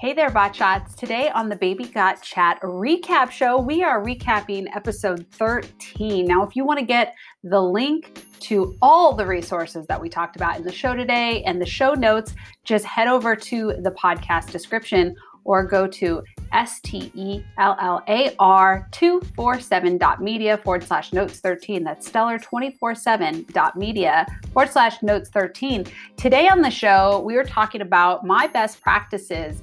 Hey 0.00 0.14
there, 0.14 0.30
Botshots. 0.30 0.96
Today 0.96 1.28
on 1.28 1.50
the 1.50 1.56
Baby 1.56 1.84
Got 1.84 2.22
Chat 2.22 2.58
recap 2.62 3.30
show, 3.30 3.60
we 3.60 3.82
are 3.82 4.02
recapping 4.02 4.66
episode 4.74 5.26
13. 5.32 6.24
Now, 6.24 6.42
if 6.42 6.56
you 6.56 6.64
want 6.64 6.78
to 6.78 6.86
get 6.86 7.14
the 7.44 7.60
link 7.60 8.24
to 8.40 8.74
all 8.80 9.14
the 9.14 9.26
resources 9.26 9.86
that 9.88 10.00
we 10.00 10.08
talked 10.08 10.36
about 10.36 10.56
in 10.56 10.64
the 10.64 10.72
show 10.72 10.96
today 10.96 11.42
and 11.42 11.60
the 11.60 11.66
show 11.66 11.92
notes, 11.92 12.34
just 12.64 12.86
head 12.86 13.08
over 13.08 13.36
to 13.36 13.74
the 13.82 13.90
podcast 13.90 14.50
description 14.50 15.14
or 15.44 15.64
go 15.64 15.86
to 15.86 16.22
S-T-E-L-L-A-R 16.52 17.38
247.media 18.92 20.56
forward 20.58 20.82
slash 20.82 21.12
notes 21.12 21.38
13. 21.40 21.84
That's 21.84 22.10
stellar247.media 22.10 24.26
forward 24.52 24.70
slash 24.70 25.02
notes 25.02 25.28
13. 25.28 25.84
Today 26.16 26.48
on 26.48 26.62
the 26.62 26.70
show, 26.70 27.20
we 27.20 27.36
are 27.36 27.44
talking 27.44 27.82
about 27.82 28.24
my 28.24 28.46
best 28.46 28.80
practices 28.80 29.60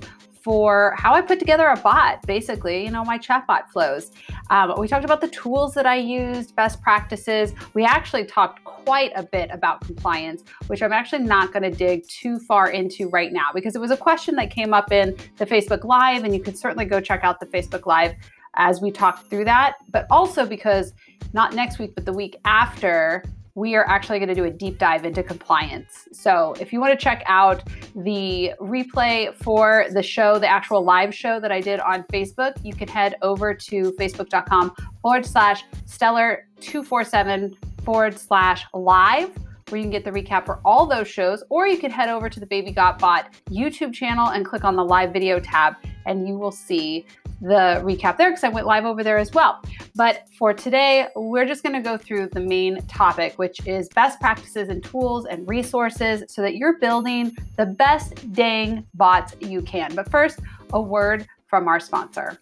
for 0.48 0.94
how 0.98 1.14
I 1.14 1.22
put 1.22 1.40
together 1.40 1.68
a 1.68 1.76
bot, 1.76 2.26
basically, 2.26 2.86
you 2.86 2.90
know, 2.90 3.04
my 3.04 3.20
chatbot 3.20 3.68
flows. 3.68 4.14
Um, 4.50 4.76
we 4.80 4.88
talked 4.88 5.04
about 5.04 5.20
the 5.20 5.28
tools 5.28 5.74
that 5.74 5.86
I 5.86 5.98
used, 5.98 6.56
best 6.56 6.82
practices. 6.82 7.52
We 7.74 7.84
actually 7.84 8.24
talked 8.24 8.64
quite 8.64 9.12
a 9.18 9.24
bit 9.24 9.50
about 9.52 9.82
compliance, 9.82 10.44
which 10.68 10.82
I'm 10.82 10.94
actually 10.94 11.24
not 11.26 11.52
going 11.52 11.64
to 11.64 11.70
dig 11.70 12.08
too 12.08 12.40
far 12.40 12.70
into 12.70 13.10
right 13.10 13.34
now 13.34 13.48
because 13.54 13.76
it 13.76 13.80
was 13.80 13.92
a 13.92 13.98
question 13.98 14.36
that 14.36 14.50
came 14.50 14.74
up 14.74 14.94
in 14.94 15.18
the 15.36 15.46
Facebook 15.46 15.84
Live, 15.84 16.24
and 16.24 16.34
you 16.34 16.40
can 16.42 16.56
certainly 16.56 16.86
go 16.86 17.02
check 17.02 17.26
out 17.26 17.42
the 17.42 17.46
Facebook 17.48 17.86
Live 17.86 18.16
as 18.56 18.80
we 18.80 18.90
talked 18.90 19.30
through 19.30 19.44
that, 19.44 19.76
but 19.90 20.08
also 20.10 20.46
because 20.46 20.94
not 21.34 21.56
next 21.56 21.78
week, 21.78 21.94
but 21.94 22.06
the 22.06 22.14
week 22.14 22.38
after, 22.46 23.22
we 23.58 23.74
are 23.74 23.90
actually 23.90 24.20
going 24.20 24.30
to 24.30 24.36
do 24.36 24.44
a 24.44 24.52
deep 24.52 24.78
dive 24.78 25.04
into 25.04 25.24
compliance. 25.24 26.08
So 26.12 26.54
if 26.60 26.72
you 26.72 26.80
want 26.80 26.98
to 26.98 27.04
check 27.04 27.24
out 27.26 27.64
the 27.96 28.54
replay 28.62 29.34
for 29.34 29.88
the 29.90 30.04
show, 30.04 30.38
the 30.38 30.48
actual 30.48 30.84
live 30.84 31.14
show 31.14 31.40
that 31.40 31.52
I 31.52 31.60
did 31.60 31.80
on 31.80 32.04
Facebook, 32.04 32.54
you 32.64 32.76
can 32.76 32.88
head 32.88 33.16
over 33.24 33.56
to 33.56 33.92
facebook.com 33.94 34.76
forward 35.02 35.26
slash 35.26 35.64
stellar 35.88 36.46
247 36.60 37.58
forward 37.84 38.20
slash 38.20 38.64
live 38.76 39.32
where 39.70 39.78
you 39.78 39.84
can 39.84 39.92
get 39.92 40.06
the 40.06 40.12
recap 40.12 40.46
for 40.46 40.60
all 40.64 40.86
those 40.86 41.08
shows, 41.08 41.44
or 41.50 41.68
you 41.68 41.78
can 41.78 41.92
head 41.92 42.10
over 42.10 42.30
to 42.30 42.40
the 42.40 42.46
Baby 42.46 42.72
Got 42.72 43.00
Bot 43.00 43.34
YouTube 43.50 43.94
channel 43.94 44.30
and 44.30 44.46
click 44.46 44.64
on 44.64 44.76
the 44.76 44.84
live 44.84 45.12
video 45.12 45.40
tab, 45.40 45.76
and 46.06 46.28
you 46.28 46.38
will 46.38 46.52
see 46.52 47.06
the 47.42 47.82
recap 47.84 48.18
there 48.18 48.32
because 48.32 48.44
I 48.44 48.50
went 48.50 48.66
live 48.66 48.86
over 48.86 49.04
there 49.04 49.18
as 49.18 49.32
well. 49.34 49.62
But 49.96 50.28
for 50.38 50.54
today, 50.54 51.08
we're 51.16 51.46
just 51.46 51.62
going 51.64 51.76
to 51.76 51.82
go 51.82 51.98
through 51.98 52.30
the 52.30 52.40
main 52.40 52.82
topic, 52.88 53.34
which 53.38 53.66
is 53.68 53.90
best 53.90 54.20
practices 54.20 54.70
and 54.70 54.84
tools 54.84 55.26
and 55.26 55.48
resources 55.48 56.24
so 56.28 56.42
that 56.42 56.56
you're 56.56 56.80
building 56.80 57.36
the 57.58 57.66
best 57.66 58.34
dang 58.34 58.86
bots 58.96 59.36
you 59.40 59.62
can. 59.62 59.94
But 59.94 60.10
first, 60.10 60.40
a 60.74 60.82
word 60.82 61.28
from 61.48 61.68
our 61.68 61.80
sponsor. 61.80 62.40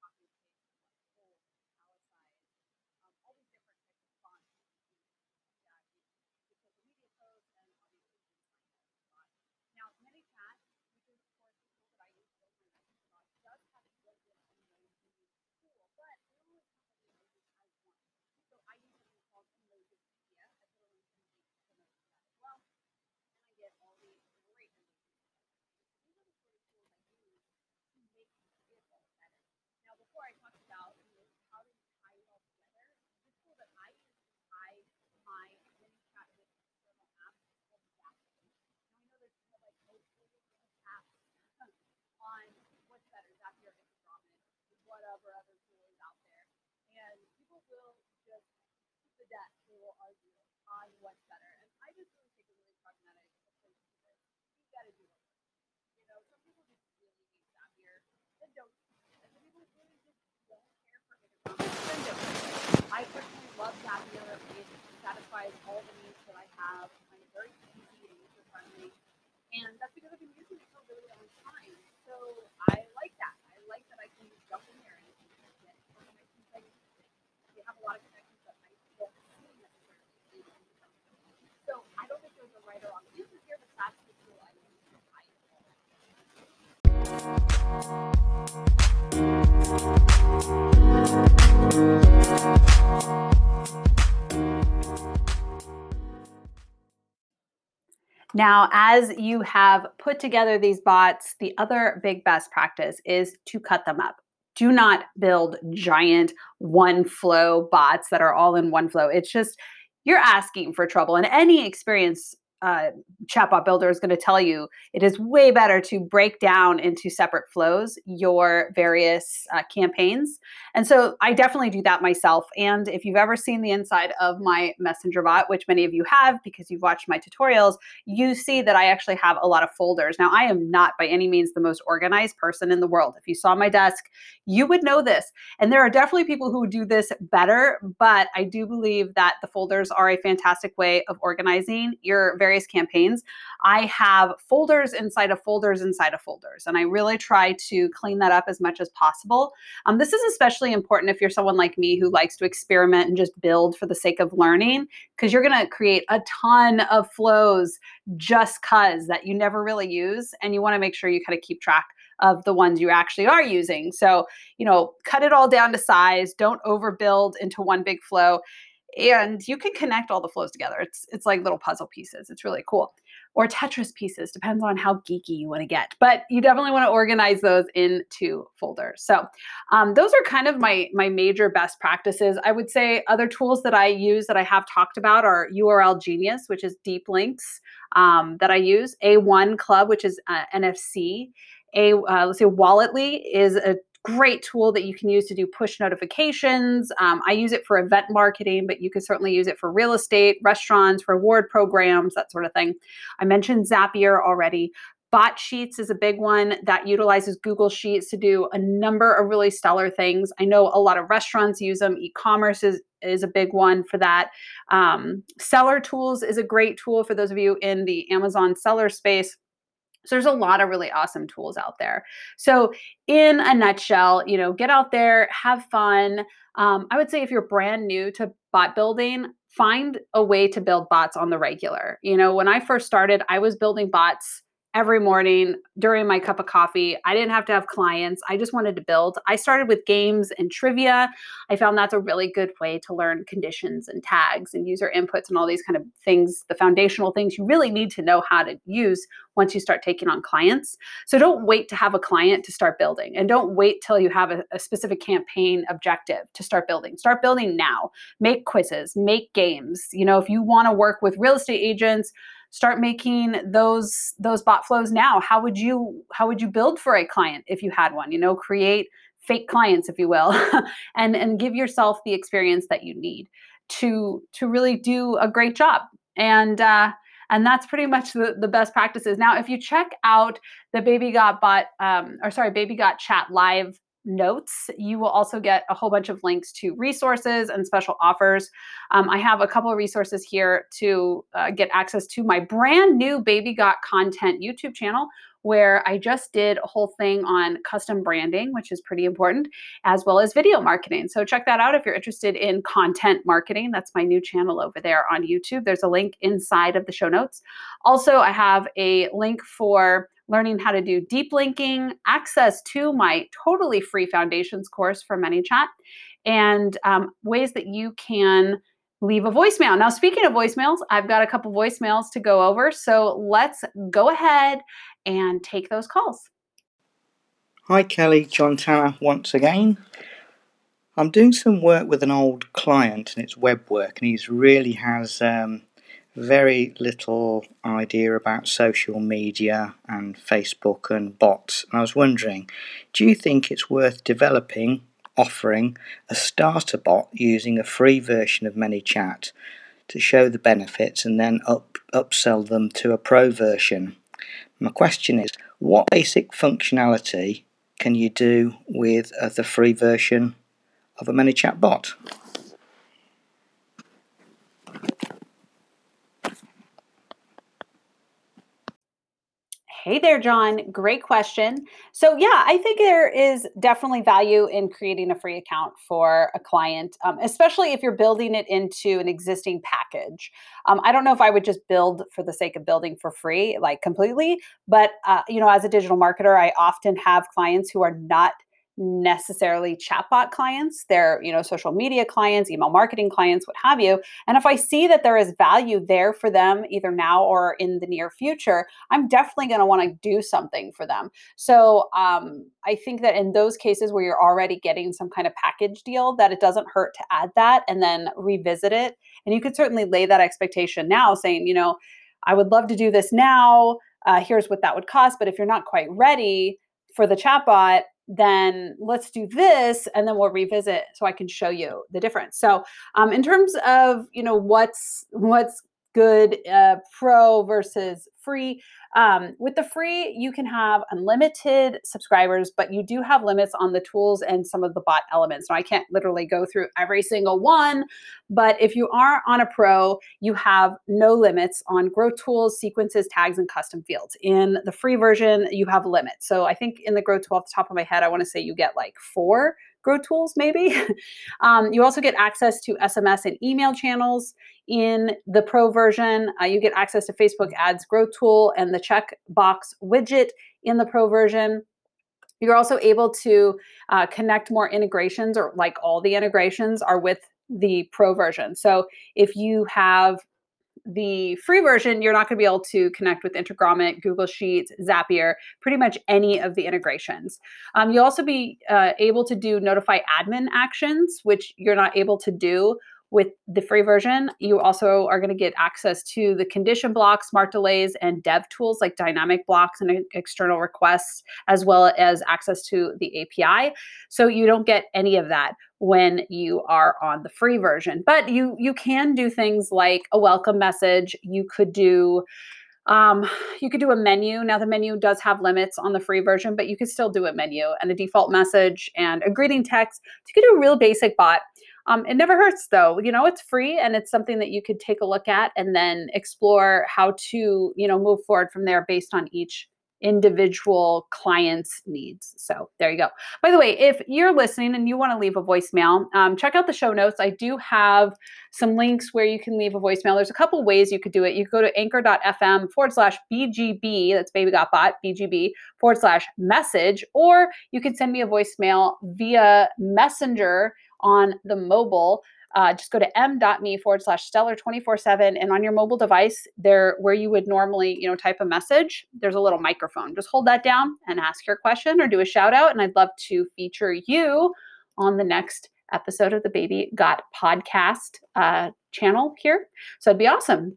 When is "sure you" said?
160.96-161.24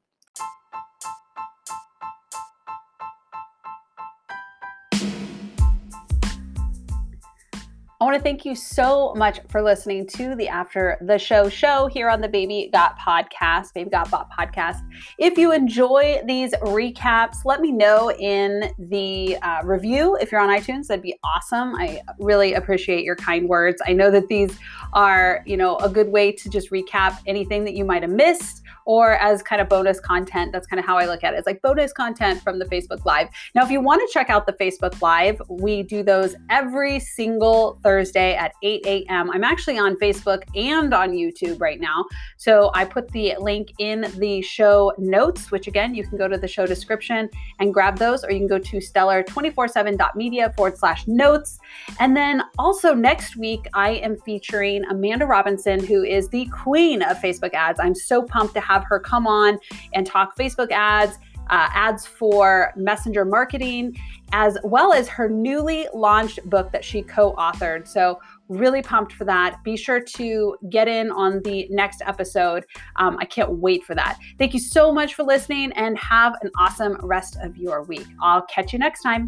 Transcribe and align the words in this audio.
I 8.03 8.05
want 8.05 8.17
to 8.17 8.21
thank 8.21 8.43
you 8.43 8.53
so 8.53 9.13
much 9.15 9.39
for 9.47 9.61
listening 9.61 10.05
to 10.07 10.35
the 10.35 10.49
After 10.49 10.97
the 10.99 11.17
Show 11.17 11.47
show 11.47 11.87
here 11.87 12.09
on 12.09 12.19
the 12.19 12.27
Baby 12.27 12.69
Got 12.73 12.99
podcast, 12.99 13.73
Baby 13.73 13.91
Got 13.91 14.11
Bot 14.11 14.29
podcast. 14.29 14.81
If 15.17 15.37
you 15.37 15.53
enjoy 15.53 16.21
these 16.27 16.51
recaps, 16.55 17.45
let 17.45 17.61
me 17.61 17.71
know 17.71 18.11
in 18.11 18.69
the 18.77 19.37
uh, 19.37 19.61
review. 19.63 20.17
If 20.19 20.33
you're 20.33 20.41
on 20.41 20.49
iTunes, 20.49 20.87
that'd 20.87 21.01
be 21.01 21.17
awesome. 21.23 21.75
I 21.75 22.01
really 22.19 22.55
appreciate 22.55 23.05
your 23.05 23.15
kind 23.15 23.47
words. 23.47 23.81
I 23.87 23.93
know 23.93 24.11
that 24.11 24.27
these 24.27 24.53
are, 24.91 25.41
you 25.45 25.55
know, 25.55 25.77
a 25.77 25.87
good 25.87 26.09
way 26.09 26.33
to 26.33 26.49
just 26.49 26.71
recap 26.71 27.17
anything 27.25 27.63
that 27.63 27.73
you 27.73 27.85
might 27.85 28.01
have 28.01 28.11
missed 28.11 28.63
or 28.85 29.13
as 29.13 29.41
kind 29.41 29.61
of 29.61 29.69
bonus 29.69 29.99
content. 29.99 30.51
That's 30.51 30.67
kind 30.67 30.79
of 30.79 30.85
how 30.85 30.97
I 30.97 31.05
look 31.05 31.23
at 31.23 31.33
it. 31.33 31.37
It's 31.37 31.47
like 31.47 31.61
bonus 31.61 31.93
content 31.93 32.41
from 32.41 32.59
the 32.59 32.65
Facebook 32.65 33.05
Live. 33.05 33.29
Now, 33.55 33.63
if 33.63 33.71
you 33.71 33.81
want 33.81 34.01
to 34.01 34.13
check 34.13 34.29
out 34.29 34.45
the 34.45 34.53
Facebook 34.53 35.01
Live, 35.01 35.41
we 35.49 35.83
do 35.83 36.03
those 36.03 36.35
every 36.49 36.99
single 36.99 37.79
Thursday 37.83 38.35
at 38.35 38.53
8 38.63 38.85
a.m. 38.85 39.31
I'm 39.31 39.43
actually 39.43 39.77
on 39.77 39.95
Facebook 39.95 40.43
and 40.55 40.93
on 40.93 41.11
YouTube 41.11 41.61
right 41.61 41.79
now. 41.79 42.05
So 42.37 42.71
I 42.73 42.85
put 42.85 43.09
the 43.11 43.35
link 43.39 43.73
in 43.79 44.11
the 44.17 44.41
show 44.41 44.93
notes, 44.97 45.51
which 45.51 45.67
again, 45.67 45.95
you 45.95 46.05
can 46.05 46.17
go 46.17 46.27
to 46.27 46.37
the 46.37 46.47
show 46.47 46.65
description 46.65 47.29
and 47.59 47.73
grab 47.73 47.97
those, 47.97 48.23
or 48.23 48.31
you 48.31 48.39
can 48.39 48.47
go 48.47 48.59
to 48.59 48.77
stellar247.media 48.77 50.53
forward 50.55 50.77
slash 50.77 51.07
notes. 51.07 51.59
And 51.99 52.15
then 52.15 52.43
also 52.57 52.93
next 52.93 53.35
week, 53.35 53.67
I 53.73 53.91
am 53.91 54.17
featuring 54.17 54.83
Amanda 54.85 55.25
Robinson, 55.25 55.85
who 55.85 56.03
is 56.03 56.29
the 56.29 56.45
queen 56.47 57.01
of 57.01 57.17
Facebook 57.17 57.53
ads. 57.53 57.79
I'm 57.79 57.95
so 57.95 58.23
pumped 58.23 58.53
to 58.55 58.61
have 58.61 58.72
have 58.73 58.83
her 58.85 58.99
come 58.99 59.27
on 59.27 59.59
and 59.93 60.05
talk 60.05 60.35
Facebook 60.37 60.71
ads, 60.71 61.17
uh, 61.49 61.69
ads 61.73 62.05
for 62.05 62.73
messenger 62.75 63.25
marketing, 63.25 63.95
as 64.31 64.57
well 64.63 64.93
as 64.93 65.07
her 65.07 65.29
newly 65.29 65.87
launched 65.93 66.39
book 66.49 66.71
that 66.71 66.83
she 66.83 67.01
co 67.01 67.33
authored. 67.33 67.87
So, 67.87 68.19
really 68.49 68.81
pumped 68.81 69.13
for 69.13 69.25
that. 69.25 69.63
Be 69.63 69.75
sure 69.75 69.99
to 69.99 70.55
get 70.69 70.87
in 70.87 71.11
on 71.11 71.41
the 71.43 71.67
next 71.69 72.01
episode. 72.05 72.65
Um, 72.97 73.17
I 73.19 73.25
can't 73.25 73.51
wait 73.59 73.83
for 73.83 73.95
that. 73.95 74.19
Thank 74.37 74.53
you 74.53 74.59
so 74.59 74.91
much 74.91 75.15
for 75.15 75.23
listening 75.23 75.71
and 75.73 75.97
have 75.97 76.33
an 76.41 76.51
awesome 76.59 76.97
rest 77.01 77.37
of 77.41 77.57
your 77.57 77.83
week. 77.83 78.05
I'll 78.21 78.43
catch 78.43 78.73
you 78.73 78.79
next 78.79 79.01
time. 79.01 79.25